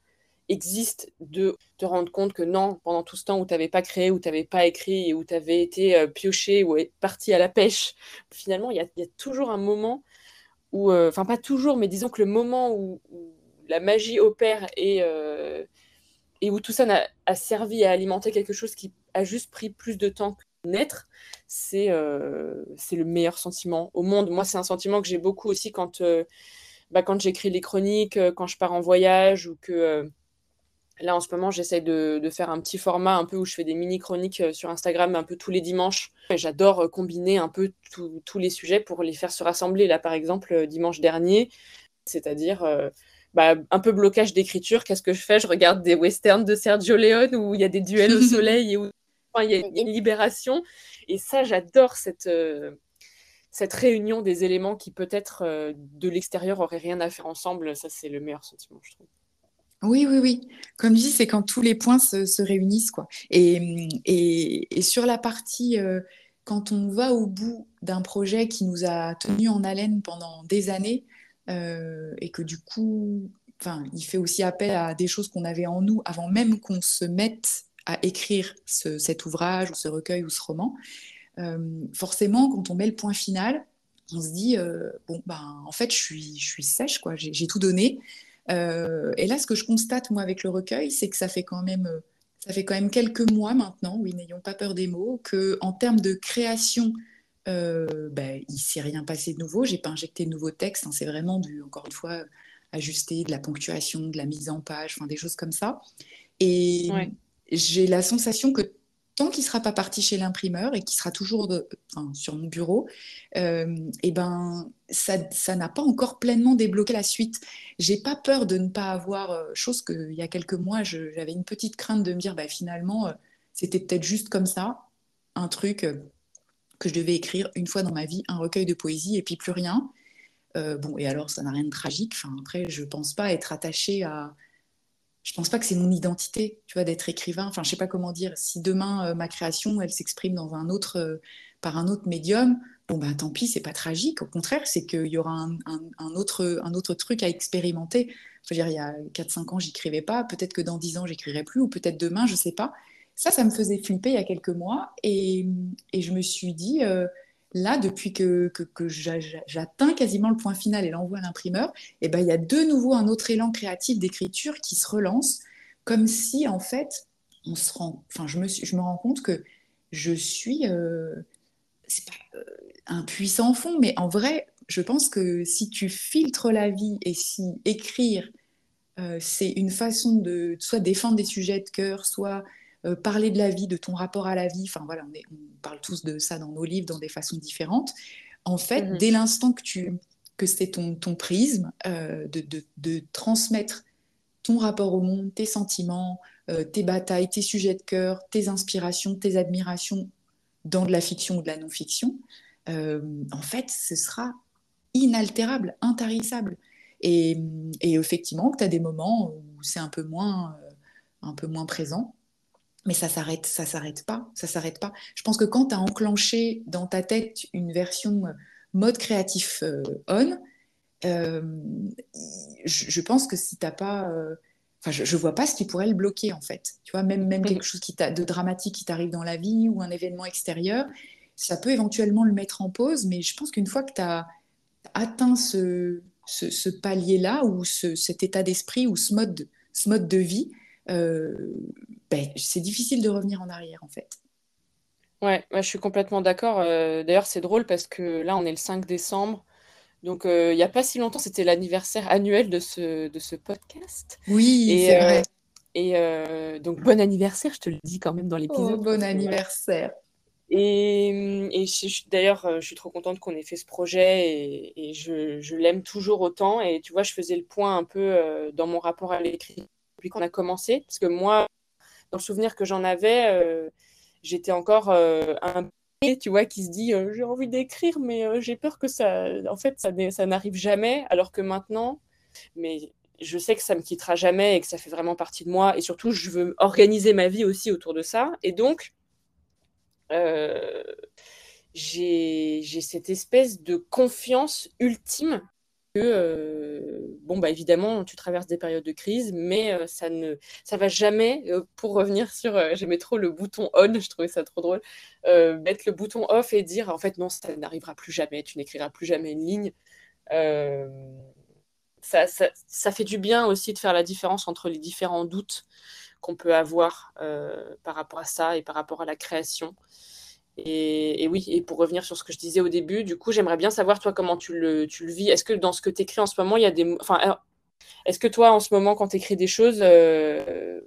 [0.49, 3.83] existe de te rendre compte que non, pendant tout ce temps où tu n'avais pas
[3.83, 7.39] créé, où tu n'avais pas écrit, où tu avais été euh, pioché ou parti à
[7.39, 7.95] la pêche,
[8.33, 10.03] finalement, il y, a, toujours un moment
[10.73, 13.01] où, euh, enfin pas toujours, mais disons que le moment où,
[13.69, 15.65] la magie opère et, euh,
[16.41, 16.87] et où tout ça
[17.27, 21.07] a, servi à alimenter quelque chose qui a juste pris plus de temps que naître,
[21.47, 21.91] c'est
[22.77, 24.31] c'est le meilleur sentiment au monde.
[24.31, 26.03] Moi, c'est un sentiment que j'ai beaucoup aussi quand,
[26.91, 30.11] bah, quand j'écris les chroniques, quand je pars en voyage ou que
[31.01, 33.65] Là, en ce moment, j'essaie de, faire un petit format un peu où je fais
[33.65, 36.13] des mini-chroniques euh, sur Instagram un peu tous les dimanches.
[36.31, 39.87] J'adore euh, combiner un peu tous les sujets pour les faire se rassembler.
[39.87, 41.51] Là, par exemple, euh, dimanche dernier,
[42.05, 42.67] c'est-à-dire
[43.35, 44.83] bah, un peu blocage d'écriture.
[44.85, 45.39] Qu'est-ce que je fais?
[45.39, 48.73] Je regarde des westerns de Sergio Leone où il y a des duels au soleil
[48.73, 48.91] et où
[49.41, 50.63] il y a une libération.
[51.07, 52.31] Et ça, j'adore cette,
[53.51, 57.77] cette réunion des éléments qui peut-être de l'extérieur auraient rien à faire ensemble.
[57.77, 59.07] Ça, c'est le meilleur sentiment, je trouve.
[59.83, 60.49] Oui, oui, oui.
[60.77, 63.09] Comme je dis, c'est quand tous les points se, réunissent, quoi.
[63.31, 66.01] Et, sur la partie, euh,
[66.45, 70.71] quand on va au bout d'un projet qui nous a tenu en haleine pendant des
[70.71, 71.05] années,
[71.49, 73.31] euh, et que du coup,
[73.93, 77.05] il fait aussi appel à des choses qu'on avait en nous avant même qu'on se
[77.05, 80.75] mette à écrire cet ouvrage ou ce recueil ou ce roman.
[81.39, 83.65] Euh, forcément, quand on met le point final,
[84.13, 84.57] on se dit,
[85.07, 87.15] bon, ben, en fait, je suis, je suis sèche, quoi.
[87.17, 88.01] J'ai tout donné.
[88.51, 91.43] Euh, et là, ce que je constate, moi, avec le recueil, c'est que ça fait
[91.43, 92.01] quand même, euh,
[92.41, 96.01] ça fait quand même quelques mois maintenant, oui, n'ayons pas peur des mots, qu'en termes
[96.01, 96.93] de création,
[97.49, 99.65] euh, ben, il ne s'est rien passé de nouveau.
[99.65, 100.87] Je n'ai pas injecté de nouveaux textes.
[100.87, 102.25] Hein, c'est vraiment, du, encore une fois,
[102.73, 105.81] ajuster de la ponctuation, de la mise en page, enfin, des choses comme ça.
[106.41, 106.91] Et
[107.51, 108.73] j'ai la sensation que
[109.19, 111.53] tant qu'il ne sera pas parti chez l'imprimeur et qu'il sera toujours
[112.15, 112.89] sur mon bureau,
[113.37, 117.41] euh, et ben, ça n'a pas encore pleinement débloqué la suite.
[117.81, 121.33] J'ai pas peur de ne pas avoir, euh, chose qu'il y a quelques mois, j'avais
[121.33, 123.13] une petite crainte de me dire, bah, finalement, euh,
[123.53, 124.85] c'était peut-être juste comme ça,
[125.35, 125.85] un truc
[126.79, 129.37] que je devais écrire une fois dans ma vie, un recueil de poésie et puis
[129.37, 129.91] plus rien.
[130.55, 132.13] bon, et alors, ça n'a rien de tragique.
[132.15, 134.35] Enfin, après, je ne pense pas être attachée à
[135.29, 137.45] je pense pas que c'est mon identité, tu vois, d'être écrivain.
[137.45, 138.33] Enfin, je sais pas comment dire.
[138.37, 141.21] Si demain ma création, elle s'exprime dans un autre,
[141.61, 144.23] par un autre médium, bon ben tant pis, c'est pas tragique.
[144.23, 148.11] Au contraire, c'est qu'il y aura un, autre, un autre truc à expérimenter.
[148.49, 150.25] Je dire, il y a 4-5 ans, j'écrivais pas.
[150.25, 152.73] Peut-être que dans 10 ans, j'écrirai plus, ou peut-être demain, je sais pas.
[153.15, 155.47] Ça, ça me faisait flipper il y a quelques mois, et,
[155.93, 157.07] et je me suis dit, euh,
[157.53, 158.53] là, depuis que,
[158.87, 162.69] j'atteins quasiment le point final et l'envoi à l'imprimeur, eh ben, il y a de
[162.69, 165.41] nouveau un autre élan créatif d'écriture qui se relance,
[165.85, 167.07] comme si, en fait,
[167.47, 169.45] on se rend, enfin, je me, rends compte que
[169.93, 171.15] je suis, euh,
[172.07, 172.45] pas euh,
[172.87, 177.15] un puissant fond, mais en vrai, je pense que si tu filtres la vie et
[177.15, 178.29] si écrire,
[178.99, 182.45] euh, c'est une façon de soit défendre des sujets de cœur, soit
[182.89, 185.81] euh, parler de la vie, de ton rapport à la vie, enfin voilà, on, parle
[185.81, 187.93] tous de ça dans nos livres, dans des façons différentes.
[188.45, 188.99] En fait, mhm.
[188.99, 189.99] dès l'instant que tu
[190.37, 193.83] que c'est ton, ton prisme de, de, de, transmettre
[194.45, 196.21] ton rapport au monde, tes sentiments,
[196.73, 200.09] tes batailles, tes sujets de cœur, tes inspirations, tes admirations
[200.65, 202.15] dans de la fiction ou de la non-fiction,
[202.69, 203.01] euh,
[203.33, 204.33] en fait, ce sera
[204.95, 206.57] inaltérable, intarissable.
[207.01, 207.39] Et,
[207.81, 210.71] effectivement, tu as des moments où c'est un peu moins, euh,
[211.23, 212.15] un peu moins présent,
[212.89, 214.93] mais ça s'arrête, ça s'arrête pas, ça s'arrête pas.
[215.15, 218.33] Je pense que quand tu as enclenché dans ta tête une version euh,
[218.73, 219.63] mode créatif
[220.09, 220.37] on,
[221.05, 224.11] je, pense que si t'as pas
[224.81, 226.75] Enfin, je, ne vois pas ce qui pourrait le bloquer en fait.
[226.85, 229.83] Tu vois, même, même quelque chose qui de dramatique qui t'arrive dans la vie ou
[229.83, 230.87] un événement extérieur,
[231.35, 233.07] ça peut éventuellement le mettre en pause.
[233.07, 234.27] Mais je pense qu'une fois que tu as
[234.95, 240.51] atteint ce, ce, palier-là ou cet état d'esprit ou ce mode, ce mode de vie,
[240.51, 240.57] euh,
[240.89, 244.09] ben, c'est difficile de revenir en arrière en fait.
[245.21, 246.61] Ouais, je suis complètement d'accord.
[246.61, 249.45] Euh, d'ailleurs, c'est drôle parce que là, on est le 5 décembre.
[250.05, 253.35] Donc, euh, il n'y a pas si longtemps, c'était l'anniversaire annuel de ce, de ce
[253.35, 254.21] podcast.
[254.29, 255.19] Oui, c'est vrai.
[255.19, 255.23] Euh,
[255.75, 258.75] et euh, donc, bon anniversaire, je te le dis quand même dans l'épisode.
[258.75, 259.93] Oh, bon anniversaire.
[260.51, 261.09] Et,
[261.53, 261.67] et
[262.11, 265.83] d'ailleurs, je suis trop contente qu'on ait fait ce projet et, et je, je l'aime
[265.83, 266.61] toujours autant.
[266.61, 269.69] Et tu vois, je faisais le point un peu dans mon rapport à l'écrit
[269.99, 270.81] depuis qu'on a commencé.
[270.87, 271.47] Parce que moi,
[272.11, 273.71] dans le souvenir que j'en avais,
[274.23, 275.69] j'étais encore un
[276.21, 279.27] tu vois, qui se dit euh, j'ai envie d'écrire, mais euh, j'ai peur que ça,
[279.51, 282.01] en fait, ça, n'arrive jamais, alors que maintenant,
[282.57, 285.51] mais je sais que ça me quittera jamais et que ça fait vraiment partie de
[285.51, 288.93] moi, et surtout, je veux organiser ma vie aussi autour de ça, et donc,
[290.13, 290.83] euh,
[291.75, 295.43] j'ai cette espèce de confiance ultime
[295.97, 300.77] euh, bon, bah, évidemment, tu traverses des périodes de crise, mais euh, ça ne ça
[300.77, 304.61] va jamais, euh, pour revenir sur, j'aimais trop le bouton on, je trouvais ça trop
[304.61, 304.81] drôle,
[305.25, 308.91] mettre le bouton off et dire, en fait, non, ça n'arrivera plus jamais, tu n'écriras
[308.91, 309.73] plus jamais une ligne.
[312.01, 315.67] Ça, ça, ça, fait du bien aussi de faire la différence entre les différents doutes
[316.21, 317.13] qu'on peut avoir
[317.83, 319.75] par rapport à ça et par rapport à la création.
[320.61, 323.57] Et, oui, et pour revenir sur ce que je disais au début, du coup, j'aimerais
[323.57, 325.31] bien savoir, toi, comment tu le, vis.
[325.31, 326.97] Est-ce que dans ce que tu écris en ce moment, il y a des...
[327.01, 327.39] Enfin,
[328.05, 330.81] est-ce que toi, en ce moment, quand tu écris des choses, euh,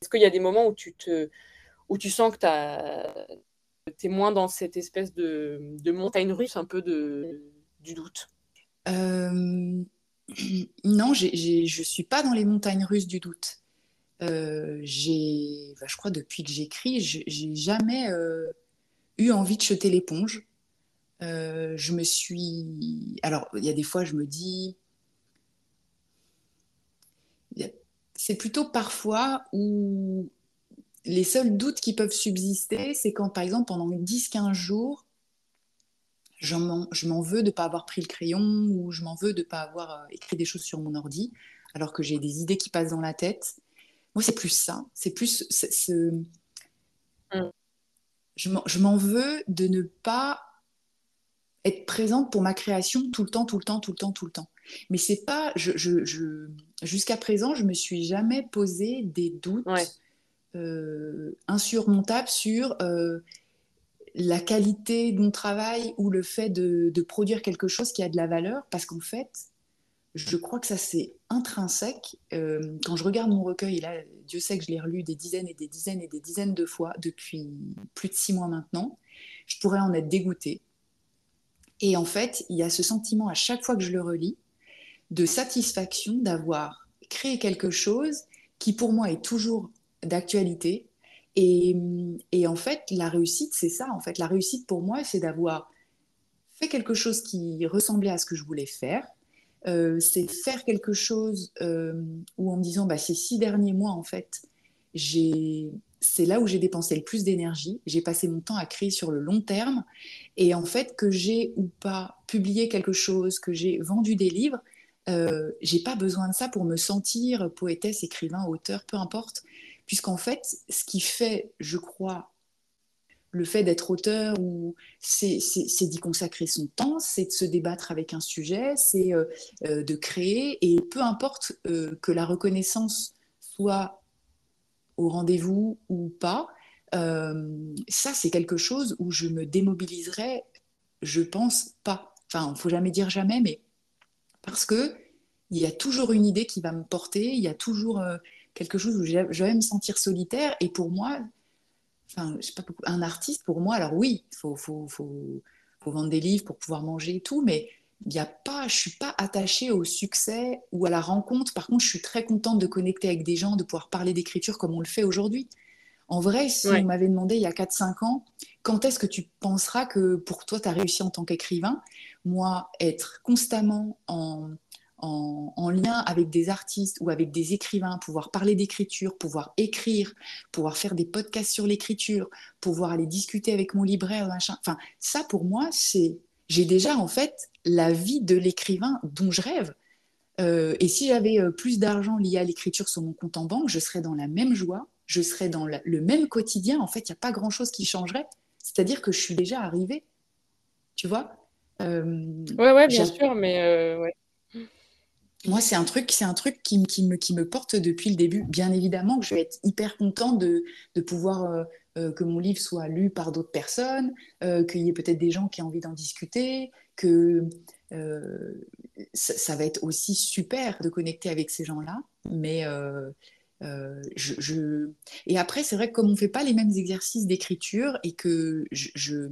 [0.00, 1.30] est-ce qu'il y a des moments où tu, te,
[1.88, 2.38] où tu sens que
[3.96, 7.42] tu es moins dans cette espèce de, montagne russe, un peu de,
[7.80, 8.28] du doute?
[8.88, 9.82] Euh,
[10.84, 13.58] Non, je ne suis pas dans les montagnes russes du doute.
[14.20, 18.08] Euh, j'ai, je crois, depuis que j'écris, j'ai jamais
[19.18, 20.46] eu envie de jeter l'éponge.
[21.22, 23.16] Euh, je me suis.
[23.22, 24.76] Alors, il y a des fois, je me dis.
[28.14, 30.30] C'est plutôt parfois où
[31.04, 35.06] les seuls doutes qui peuvent subsister, c'est quand, par exemple, pendant 10-15 jours,
[36.38, 39.40] je m'en veux de ne pas avoir pris le crayon ou je m'en veux de
[39.40, 41.32] ne pas avoir euh, écrit des choses sur mon ordi,
[41.74, 43.56] alors que j'ai des idées qui passent dans la tête.
[44.14, 44.84] Moi, c'est plus ça.
[44.94, 45.92] C'est plus ce,
[47.34, 47.50] mm
[48.66, 50.40] je m'en veux de ne pas
[51.64, 54.26] être présente pour ma création tout le temps, tout le temps, tout le temps, tout
[54.26, 54.50] le temps.
[54.90, 56.48] Mais c'est pas, je, je,
[56.82, 59.66] jusqu'à présent, je me suis jamais posé des doutes
[60.54, 63.20] euh, insurmontables sur euh,
[64.14, 68.08] la qualité de mon travail ou le fait de, de, produire quelque chose qui a
[68.08, 69.30] de la valeur, parce qu'en fait,
[70.14, 72.16] je crois que ça c'est intrinsèque.
[72.32, 73.94] Euh, quand je regarde mon recueil, là,
[74.26, 76.66] Dieu sait que je l'ai relu des dizaines et des dizaines et des dizaines de
[76.66, 77.50] fois depuis
[77.94, 78.98] plus de six mois maintenant,
[79.46, 80.60] je pourrais en être dégoûtée.
[81.80, 84.36] Et en fait, il y a ce sentiment à chaque fois que je le relis
[85.10, 88.22] de satisfaction d'avoir créé quelque chose
[88.58, 89.70] qui pour moi est toujours
[90.02, 90.86] d'actualité.
[91.36, 91.76] Et,
[92.30, 93.88] et en fait, la réussite, c'est ça.
[93.94, 95.70] En fait, la réussite pour moi, c'est d'avoir
[96.52, 99.06] fait quelque chose qui ressemblait à ce que je voulais faire,
[99.64, 104.42] c'est faire quelque chose où en me disant, bah, ces six derniers mois, en fait,
[104.94, 107.80] c'est là où j'ai dépensé le plus d'énergie.
[107.86, 109.84] J'ai passé mon temps à créer sur le long terme.
[110.36, 114.58] Et en fait, que j'ai ou pas publié quelque chose, que j'ai vendu des livres,
[115.08, 119.42] euh, j'ai pas besoin de ça pour me sentir poétesse, écrivain, auteur, peu importe.
[119.86, 122.31] Puisqu'en fait, ce qui fait, je crois,
[123.32, 124.36] le fait d'être auteur,
[125.00, 129.24] c'est d'y consacrer son temps, c'est de se débattre avec un sujet, c'est euh,
[129.64, 130.58] euh, de créer.
[130.60, 134.02] Et peu importe que la reconnaissance soit
[134.96, 136.48] au rendez-vous ou pas,
[136.94, 140.42] euh, ça, c'est quelque chose où je me démobiliserai,
[141.00, 142.14] je pense pas.
[142.26, 143.60] Enfin, il faut jamais dire jamais, mais
[144.42, 144.94] parce que
[145.50, 148.16] il y a toujours une idée qui va me porter, il y a toujours euh,
[148.54, 150.56] quelque chose où je vais me sentir solitaire.
[150.60, 151.20] Et pour moi,
[152.16, 155.42] enfin, je sais pas, un artiste, pour moi, alors oui, il faut, faut, faut,
[155.80, 157.68] faut, vendre des livres pour pouvoir manger et tout, mais
[158.06, 161.52] il y a pas, je suis pas attachée au succès ou à la rencontre.
[161.54, 164.58] Par contre, je suis très contente de connecter avec des gens, de pouvoir parler d'écriture
[164.58, 165.48] comme on le fait aujourd'hui.
[166.08, 168.24] En vrai, si on m'avait demandé il y a 4-5 ans,
[168.62, 171.80] quand est-ce que tu penseras que pour toi, tu as réussi en tant qu'écrivain?
[172.24, 174.50] Moi, être constamment en,
[175.02, 180.14] en, lien avec des artistes ou avec des écrivains, pouvoir parler d'écriture, pouvoir écrire,
[180.52, 182.28] pouvoir faire des podcasts sur l'écriture,
[182.60, 184.56] pouvoir aller discuter avec mon libraire, machin.
[184.60, 189.40] Enfin, ça, pour moi, c'est j'ai déjà en fait la vie de l'écrivain dont je
[189.40, 189.74] rêve.
[190.40, 193.68] Euh, et si j'avais euh, plus d'argent lié à l'écriture sur mon compte en banque,
[193.68, 196.80] je serais dans la même joie, je serais dans le même quotidien.
[196.80, 198.26] En fait, il n'y a pas grand-chose qui changerait.
[198.58, 200.04] C'est-à-dire que je suis déjà arrivée.
[200.94, 201.32] Tu vois?
[201.80, 204.14] Euh, Ouais, ouais, bien sûr, mais ouais.
[205.46, 208.44] Moi, c'est un truc, c'est un truc qui, me, porte depuis le début.
[208.44, 210.62] Bien évidemment que je vais être hyper contente de,
[211.00, 211.66] pouvoir
[211.98, 215.30] euh, que mon livre soit lu par d'autres personnes, euh, qu'il y ait peut-être des
[215.30, 217.48] gens qui ont envie d'en discuter, que
[217.92, 218.68] euh,
[219.14, 221.98] ça, va être aussi super de connecter avec ces gens-là.
[222.30, 222.64] Mais
[225.26, 228.12] Et après, c'est vrai que comme on ne fait pas les mêmes exercices d'écriture et
[228.12, 229.28] que je,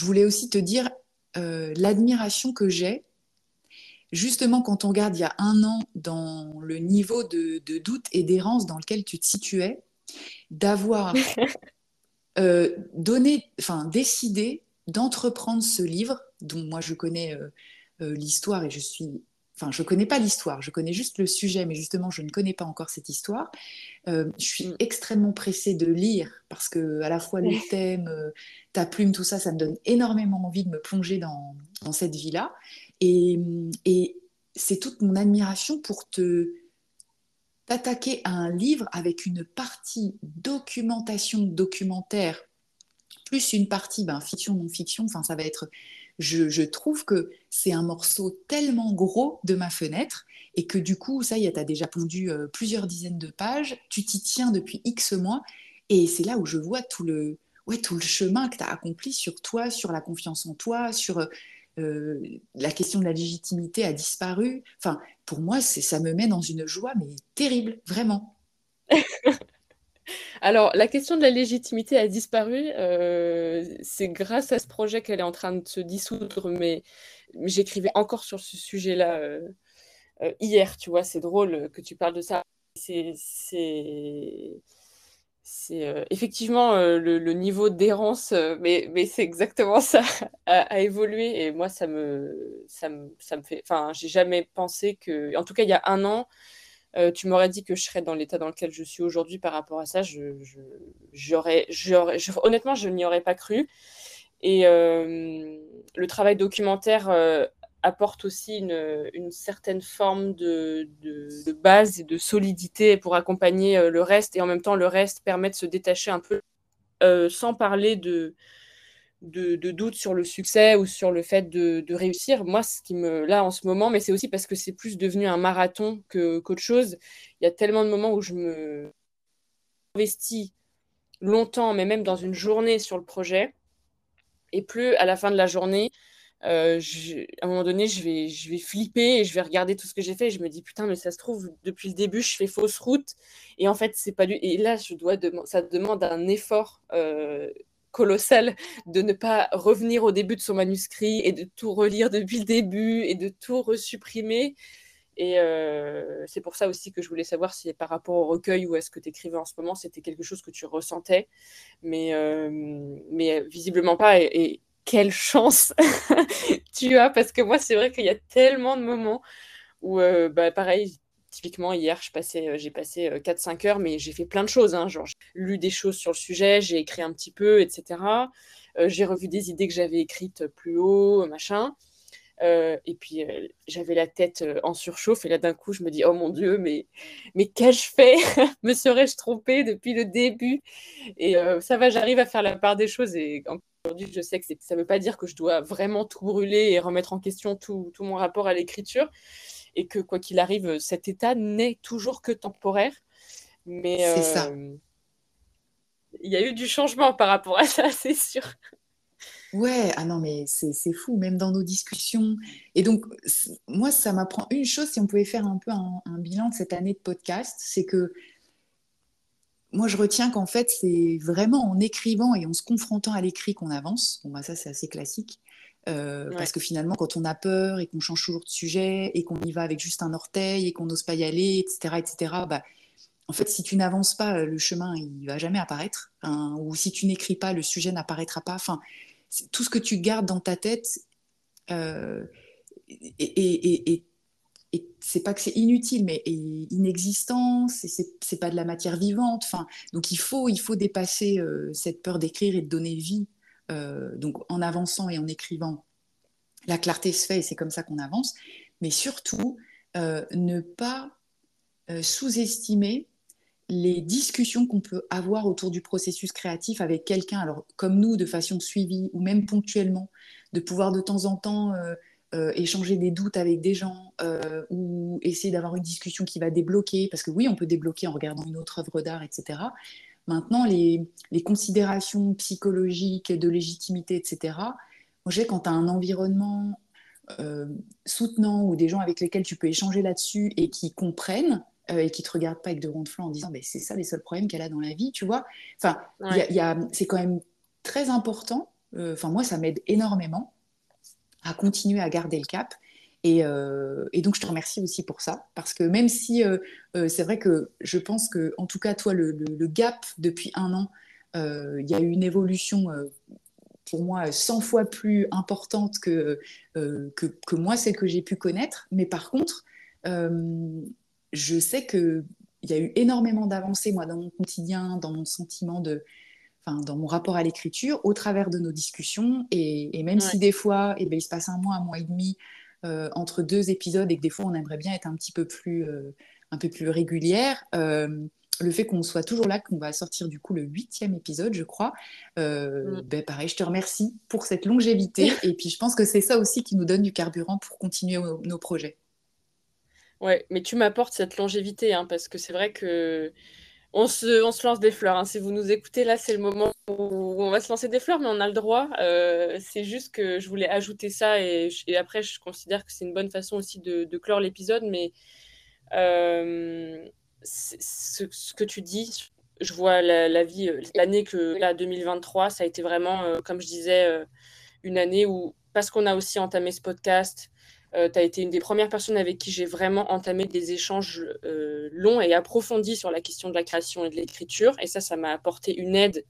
[0.00, 0.90] voulais aussi te dire
[1.34, 3.04] l'admiration que j'ai
[4.12, 8.06] justement quand on regarde il y a un an dans le niveau de, de doute
[8.12, 9.82] et d'errance dans lequel tu te situais,
[10.50, 11.14] d'avoir
[12.38, 17.48] euh, donner, enfin décider d'entreprendre ce livre dont moi je connais euh,
[18.02, 19.22] euh, l'histoire et je suis,
[19.54, 22.54] enfin je connais pas l'histoire, je connais juste le sujet, mais justement je ne connais
[22.54, 23.50] pas encore cette histoire.
[24.06, 24.76] je suis mm.
[24.80, 28.10] extrêmement pressée de lire parce que à la fois le thème,
[28.72, 32.16] ta plume, tout ça, ça me donne énormément envie de me plonger dans, dans cette
[32.16, 32.52] vie-là
[33.00, 34.16] et,
[34.56, 36.52] c'est toute mon admiration pour te
[37.68, 42.42] attaquer à un livre avec une partie documentation documentaire,
[43.26, 45.70] plus une partie ben, fiction, non-fiction, enfin ça va être...
[46.18, 51.22] Je, trouve que c'est un morceau tellement gros de ma fenêtre et que du coup,
[51.22, 54.82] ça y est, as déjà pondu euh, plusieurs dizaines de pages, tu t'y tiens depuis
[54.84, 55.40] X mois
[55.88, 58.70] et c'est là où je vois tout le, ouais, tout le chemin que tu as
[58.70, 61.26] accompli sur toi, sur la confiance en toi, sur
[61.78, 62.20] euh,
[62.54, 64.62] la question de la légitimité a disparu.
[64.78, 68.36] Enfin, pour moi, ça me met dans une joie, mais terrible, vraiment.
[70.40, 72.70] Alors, la question de la légitimité a disparu.
[72.76, 76.82] Euh, c'est grâce à ce projet qu'elle est en train de se dissoudre, mais,
[77.44, 79.48] j'écrivais encore sur ce sujet-là euh,
[80.40, 82.42] hier, tu vois, c'est drôle que tu parles de ça.
[82.74, 83.14] C'est
[85.52, 90.02] c'est euh, effectivement euh, le, niveau d'errance, euh, mais, c'est exactement ça,
[90.46, 91.42] a, évolué.
[91.42, 92.62] Et moi, ça me,
[93.42, 93.60] fait.
[93.64, 95.36] Enfin, j'ai jamais pensé que.
[95.36, 96.28] En tout cas, il y a un an,
[97.14, 99.80] tu m'aurais dit que je serais dans l'état dans lequel je suis aujourd'hui par rapport
[99.80, 100.02] à ça.
[101.12, 101.66] J'aurais,
[102.44, 103.68] honnêtement, je n'y aurais pas cru.
[104.42, 107.10] Et le travail documentaire
[107.82, 110.88] apporte aussi une, certaine forme de,
[111.62, 115.22] base et de solidité pour accompagner euh, le reste et en même temps le reste
[115.24, 116.40] permet de se détacher un peu
[117.02, 118.34] euh, sans parler de,
[119.22, 122.44] de, doute sur le succès ou sur le fait de, réussir.
[122.44, 124.96] Moi, ce qui me là en ce moment, mais c'est aussi parce que c'est plus
[124.96, 126.98] devenu un marathon que, qu'autre chose.
[127.40, 128.92] Il y a tellement de moments où je me
[129.94, 130.52] investis
[131.20, 133.54] longtemps, mais même dans une journée sur le projet,
[134.52, 135.90] et plus à la fin de la journée,
[136.44, 136.80] euh,
[137.42, 139.94] à un moment donné, je vais, je vais flipper et je vais regarder tout ce
[139.94, 142.22] que j'ai fait et je me dis putain, mais ça se trouve, depuis le début,
[142.22, 143.14] je fais fausse route.
[143.58, 144.34] Et en fait, c'est pas du.
[144.34, 147.50] Et là, je dois ça demande un effort euh,
[147.90, 152.38] colossal de ne pas revenir au début de son manuscrit et de tout relire depuis
[152.38, 154.54] le début et de tout resupprimer.
[155.16, 158.64] Et euh, c'est pour ça aussi que je voulais savoir si par rapport au recueil
[158.66, 161.28] ou à ce que tu écrivais en ce moment, c'était quelque chose que tu ressentais.
[161.82, 162.12] Mais,
[163.10, 164.18] mais visiblement pas.
[164.20, 165.72] et quelle chance
[166.76, 169.22] tu as parce que moi c'est vrai qu'il y a tellement de moments
[169.82, 170.98] où, bah, pareil,
[171.30, 174.74] typiquement, hier, j'ai passé 4-5 heures, mais j'ai fait plein de choses.
[174.74, 178.28] Hein, genre, j'ai lu des choses sur le sujet, j'ai écrit un petit peu, etc.
[178.86, 181.74] j'ai revu des idées que j'avais écrites plus haut, machin.
[182.42, 185.82] Euh, et puis euh, j'avais la tête euh, en surchauffe et là d'un coup je
[185.82, 186.86] me dis oh mon dieu mais
[187.34, 188.16] mais qu'ai-je fait?
[188.62, 190.62] Me serais-je trompée depuis le début?
[191.18, 193.42] Et ça va j'arrive à faire la part des choses et
[193.84, 196.70] aujourd'hui je sais que ça ne veut pas dire que je dois vraiment tout brûler
[196.70, 199.08] et remettre en question tout, tout mon rapport à l'écriture
[199.74, 202.92] et que quoi qu'il arrive cet état n'est toujours que temporaire.
[203.66, 204.50] Mais c'est ça.
[206.20, 208.42] il y a eu du changement par rapport à ça c'est sûr.
[209.52, 212.36] Ouais, ah non, mais c'est fou, même dans nos discussions.
[212.74, 213.04] Et donc,
[213.66, 216.72] moi, ça m'apprend une chose, si on pouvait faire un peu un, bilan de cette
[216.72, 218.12] année de podcast, c'est que
[219.72, 223.54] moi, je retiens qu'en fait, c'est vraiment en écrivant et en se confrontant à l'écrit
[223.54, 224.20] qu'on avance.
[224.24, 225.38] Bon, bah, ça, c'est assez classique.
[225.88, 229.24] Euh, parce que finalement, quand on a peur et qu'on change toujours de sujet et
[229.24, 232.34] qu'on y va avec juste un orteil et qu'on n'ose pas y aller, etc., etc.,
[232.48, 232.62] bah,
[233.28, 236.12] en fait, si tu n'avances pas, le chemin, il va jamais apparaître.
[236.22, 238.54] Hein, ou si tu n'écris pas, le sujet n'apparaîtra pas.
[238.54, 238.80] Enfin,
[239.52, 240.98] tout ce que tu gardes dans ta tête,
[241.70, 242.24] euh,
[242.88, 244.04] et, et,
[245.00, 249.42] c'est pas que c'est inutile, mais inexistant, c'est pas de la matière vivante.
[249.44, 253.26] Enfin, donc il faut, il faut dépasser euh, cette peur d'écrire et de donner vie.
[253.70, 255.84] Euh, donc en avançant et en écrivant,
[256.66, 258.34] la clarté se fait et c'est comme ça qu'on avance.
[258.80, 259.56] Mais surtout,
[259.94, 261.10] ne pas
[262.02, 263.08] sous-estimer
[263.70, 268.26] les discussions qu'on peut avoir autour du processus créatif avec quelqu'un, alors comme nous, de
[268.26, 270.10] façon suivie ou même ponctuellement,
[270.52, 271.94] de pouvoir de temps en temps euh,
[272.34, 276.50] euh, échanger des doutes avec des gens euh, ou essayer d'avoir une discussion qui va
[276.50, 279.58] débloquer, parce que oui, on peut débloquer en regardant une autre œuvre d'art, etc.
[280.26, 281.08] Maintenant, les,
[281.44, 284.54] considérations psychologiques de légitimité, etc.,
[285.26, 286.78] moi, j'ai quand tu as un environnement
[288.06, 292.10] soutenant ou des gens avec lesquels tu peux échanger là-dessus et qui comprennent, euh, et
[292.10, 294.04] qui te regarde pas avec de ronds de flanc en disant ben, c'est ça les
[294.04, 295.44] seuls problèmes qu'elle a dans la vie, tu vois.
[295.82, 295.98] Enfin,
[296.92, 297.40] c'est quand même
[297.82, 298.70] très important.
[298.96, 300.52] Euh, enfin, moi, ça m'aide énormément
[301.42, 302.74] à continuer à garder le cap.
[303.22, 306.42] Et, euh, et, donc, je te remercie aussi pour ça, parce que même si
[306.94, 310.72] c'est vrai que je pense que, en tout cas, toi, le, le, gap depuis un
[310.72, 310.90] an,
[311.34, 312.86] il y a eu une évolution
[313.90, 316.40] pour moi 100 fois plus importante que,
[316.74, 318.88] que, que, moi, celle que j'ai pu connaître.
[318.90, 319.66] Mais par contre,
[321.32, 322.24] je sais qu'il
[322.62, 326.02] y a eu énormément d'avancées, moi, dans mon quotidien, dans mon sentiment de.
[326.66, 329.46] Enfin, dans mon rapport à l'écriture, au travers de nos discussions.
[329.50, 332.04] Et, même si des fois, eh ben, il se passe un mois, un mois et
[332.04, 332.36] demi
[332.84, 335.46] euh, entre deux épisodes et que des fois, on aimerait bien être un petit peu
[335.46, 336.14] plus, euh,
[336.50, 338.26] un peu plus régulière, euh,
[338.60, 341.64] le fait qu'on soit toujours là, qu'on va sortir du coup le huitième épisode, je
[341.64, 341.92] crois,
[342.36, 343.00] mm.
[343.06, 345.32] ben, pareil, je te remercie pour cette longévité.
[345.42, 348.18] et puis, je pense que c'est ça aussi qui nous donne du carburant pour continuer
[348.44, 348.98] nos projets.
[350.20, 353.32] Ouais, mais tu m'apportes cette longévité, hein, parce que c'est vrai que
[353.92, 355.16] on se, lance des fleurs.
[355.16, 355.24] Hein.
[355.24, 358.20] Si vous nous écoutez, là, c'est le moment où on va se lancer des fleurs,
[358.20, 358.88] mais on a le droit.
[359.00, 363.14] Euh, c'est juste que je voulais ajouter ça, et, après, je considère que c'est une
[363.14, 365.12] bonne façon aussi de, clore l'épisode, mais
[365.92, 367.04] euh,
[367.42, 372.82] ce, que tu dis, je vois la, vie, l'année que, là, 2023, ça a été
[372.82, 374.24] vraiment, euh, comme je disais,
[374.84, 377.49] une année où, parce qu'on a aussi entamé ce podcast,
[377.94, 381.26] euh, tu as été une des premières personnes avec qui j'ai vraiment entamé des échanges
[381.44, 384.74] euh, longs et approfondis sur la question de la création et de l'écriture.
[384.80, 386.24] Et ça, ça m'a apporté une aide.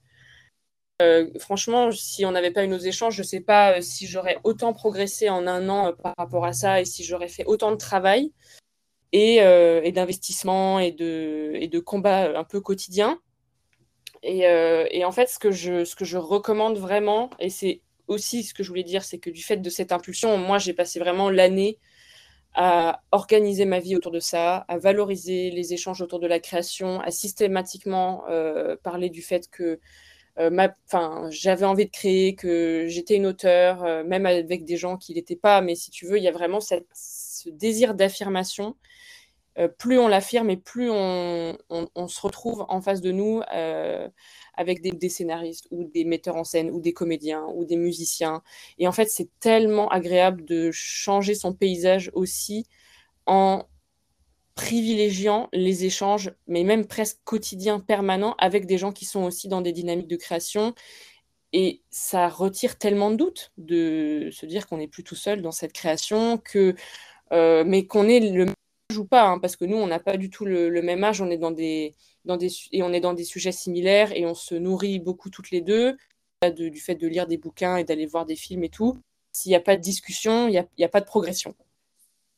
[1.03, 4.39] Euh, franchement, si on n'avait pas eu nos échanges, je ne sais pas si j'aurais
[4.45, 7.77] autant progressé en un an par rapport à ça et si j'aurais fait autant de
[7.77, 8.33] travail
[9.13, 9.41] et,
[9.93, 13.19] d'investissement et de, et de combat un peu quotidien.
[14.23, 18.43] Et, et, en fait, ce que je, ce que je recommande vraiment, et c'est aussi,
[18.43, 20.99] ce que je voulais dire, c'est que du fait de cette impulsion, moi, j'ai passé
[20.99, 21.79] vraiment l'année
[22.55, 27.01] à organiser ma vie autour de ça, à valoriser les échanges autour de la création,
[27.01, 29.79] à systématiquement euh, parler du fait que
[30.39, 30.69] euh,
[31.31, 35.37] j'avais envie de créer, que j'étais une auteure, euh, même avec des gens qui n'étaient
[35.37, 38.77] pas, mais si tu veux, il y a vraiment ce désir d'affirmation.
[39.79, 41.57] Plus on l'affirme et plus on,
[42.09, 43.43] se retrouve en face de nous
[44.61, 48.43] avec des, scénaristes ou des metteurs en scène ou des comédiens ou des musiciens.
[48.79, 52.67] Et en fait, c'est tellement agréable de changer son paysage aussi
[53.27, 53.65] en
[54.55, 59.63] privilégiant les échanges, mais même presque quotidiens, permanents, avec des gens qui sont aussi dans
[59.63, 60.75] des dynamiques de création.
[61.55, 65.53] Et ça retire tellement de doutes de se dire qu'on n'est plus tout seul dans
[65.53, 66.75] cette création, que,
[67.33, 68.47] euh, mais qu'on est le
[68.99, 71.31] ou pas, hein, parce que nous, on n'a pas du tout le, même âge, on
[71.31, 74.99] est dans des, des, et on est dans des sujets similaires et on se nourrit
[74.99, 75.97] beaucoup toutes les deux
[76.49, 78.99] du fait de lire des bouquins et d'aller voir des films et tout.
[79.33, 81.55] S'il n'y a pas de discussion, il n'y a, a, pas de progression.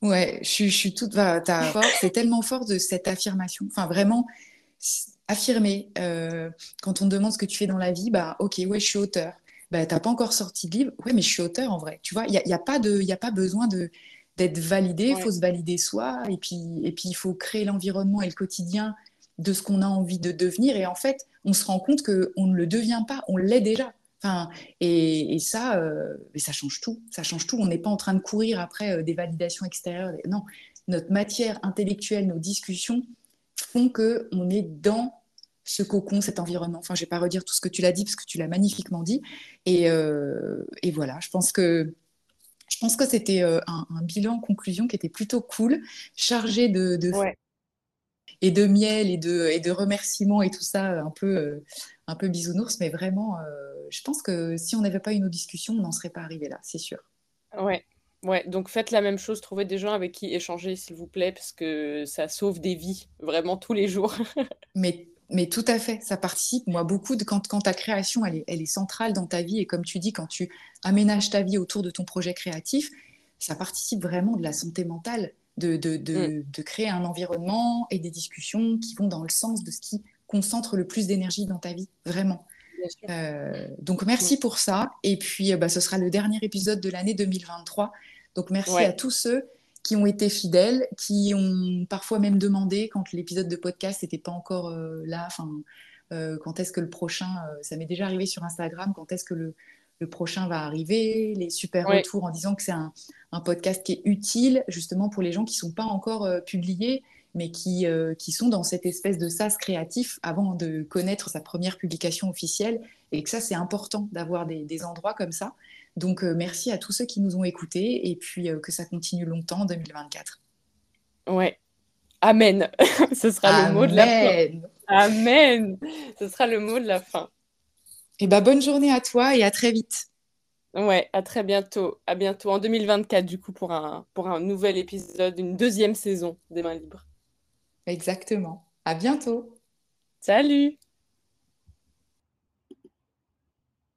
[0.03, 1.15] Ouais, je, je suis toute.
[1.15, 1.43] bah,
[2.01, 3.65] c'est tellement fort de cette affirmation.
[3.71, 4.27] Enfin, vraiment,
[5.29, 5.91] affirmer.
[5.99, 6.51] euh,
[6.83, 8.87] quand on te demande ce que tu fais dans la vie, bah, ok, ouais, je
[8.87, 9.35] suis auteur.
[9.71, 10.93] Bah, t'as pas encore sorti de livre.
[11.07, 12.01] Ouais, mais je suis auteur en vrai.
[12.03, 13.91] Tu vois, il n'y a, a pas de, y a pas besoin de,
[14.37, 15.09] d'être validé.
[15.09, 16.23] Il Ouais, faut se valider soi.
[16.31, 18.95] Et puis, et puis, il faut créer l'environnement et le quotidien
[19.39, 20.77] de ce qu'on a envie de devenir.
[20.77, 23.93] Et en fait, on se rend compte qu'on ne le devient pas, on l'est déjà.
[24.23, 24.49] Enfin,
[24.81, 27.03] et, et ça, euh, mais ça change tout.
[27.11, 27.57] Ça change tout.
[27.59, 30.13] On n'est pas en train de courir après euh, des validations extérieures.
[30.29, 30.43] Non,
[30.87, 33.03] notre matière intellectuelle, nos discussions
[33.57, 35.15] font que on est dans
[35.65, 36.79] ce cocon, cet environnement.
[36.79, 38.49] Enfin, je vais pas redire tout ce que tu l'as dit parce que tu l'as
[38.49, 39.23] magnifiquement dit.
[39.67, 41.95] Et, euh, et voilà, je pense que
[42.73, 45.83] je pense que c'était euh, un, un bilan conclusion qui était plutôt cool,
[46.17, 47.37] chargé de, de ouais,
[48.41, 51.65] et de miel et de, et de remerciements et tout ça, un peu, euh,
[52.07, 53.43] un peu bisounours, mais vraiment, euh,
[53.91, 56.49] je pense que si on n'avait pas eu nos discussions, on n'en serait pas arrivé
[56.49, 56.99] là, c'est sûr.
[57.59, 57.85] ouais.
[58.25, 61.33] Ouais, donc faites la même chose, trouvez des gens avec qui échanger, s'il vous plaît,
[61.33, 64.15] parce que ça sauve des vies, vraiment tous les jours.
[64.77, 68.37] Mais, mais tout à fait, ça participe, moi, beaucoup de quand, quand ta création, elle
[68.37, 70.51] est, elle est centrale dans ta vie, et comme tu dis, quand tu
[70.85, 72.91] aménages ta vie autour de ton projet créatif,
[73.39, 77.87] ça participe vraiment de la santé mentale, de, de, Mm, de, de créer un environnement
[77.91, 81.47] et des discussions qui vont dans le sens de ce qui concentre le plus d'énergie
[81.47, 82.47] dans ta vie, vraiment.
[83.11, 84.07] Euh, donc Mm.
[84.07, 84.91] merci pour ça.
[85.03, 87.93] Et puis euh, bah, ce sera le dernier épisode de l'année 2023.
[88.35, 89.49] Donc merci à tous ceux
[89.83, 94.31] qui ont été fidèles, qui ont parfois même demandé quand l'épisode de podcast n'était pas
[94.31, 95.49] encore euh, là, enfin
[96.13, 99.25] euh, quand est-ce que le prochain, euh, ça m'est déjà arrivé sur Instagram, quand est-ce
[99.25, 99.55] que le,
[99.99, 102.93] le prochain va arriver, les super retours en disant que c'est un,
[103.33, 107.03] un podcast qui est utile justement pour les gens qui ne sont pas encore publiés,
[107.35, 107.87] mais qui,
[108.19, 112.81] qui sont dans cette espèce de sas créatif avant de connaître sa première publication officielle,
[113.13, 115.55] et que ça c'est important d'avoir des, des endroits comme ça.
[115.97, 118.85] Donc euh, merci à tous ceux qui nous ont écoutés, et puis euh, que ça
[118.85, 120.41] continue longtemps en 2024.
[121.29, 121.59] ouais.
[122.25, 122.71] Amen.
[123.13, 124.13] Ce sera le mot de la fin.
[124.23, 124.63] Amen.
[124.87, 125.79] Amen.
[126.19, 127.29] Ce sera le mot de la fin.
[128.21, 130.07] Et bah bonne journée à toi et à très vite.
[130.75, 132.01] Ouais, à très bientôt.
[132.07, 136.39] À bientôt en 2024, du coup, pour un, pour un nouvel épisode, une deuxième saison
[136.51, 137.05] des Mains Libres.
[137.87, 138.65] Exactement.
[138.85, 139.59] À bientôt.
[140.21, 140.79] Salut!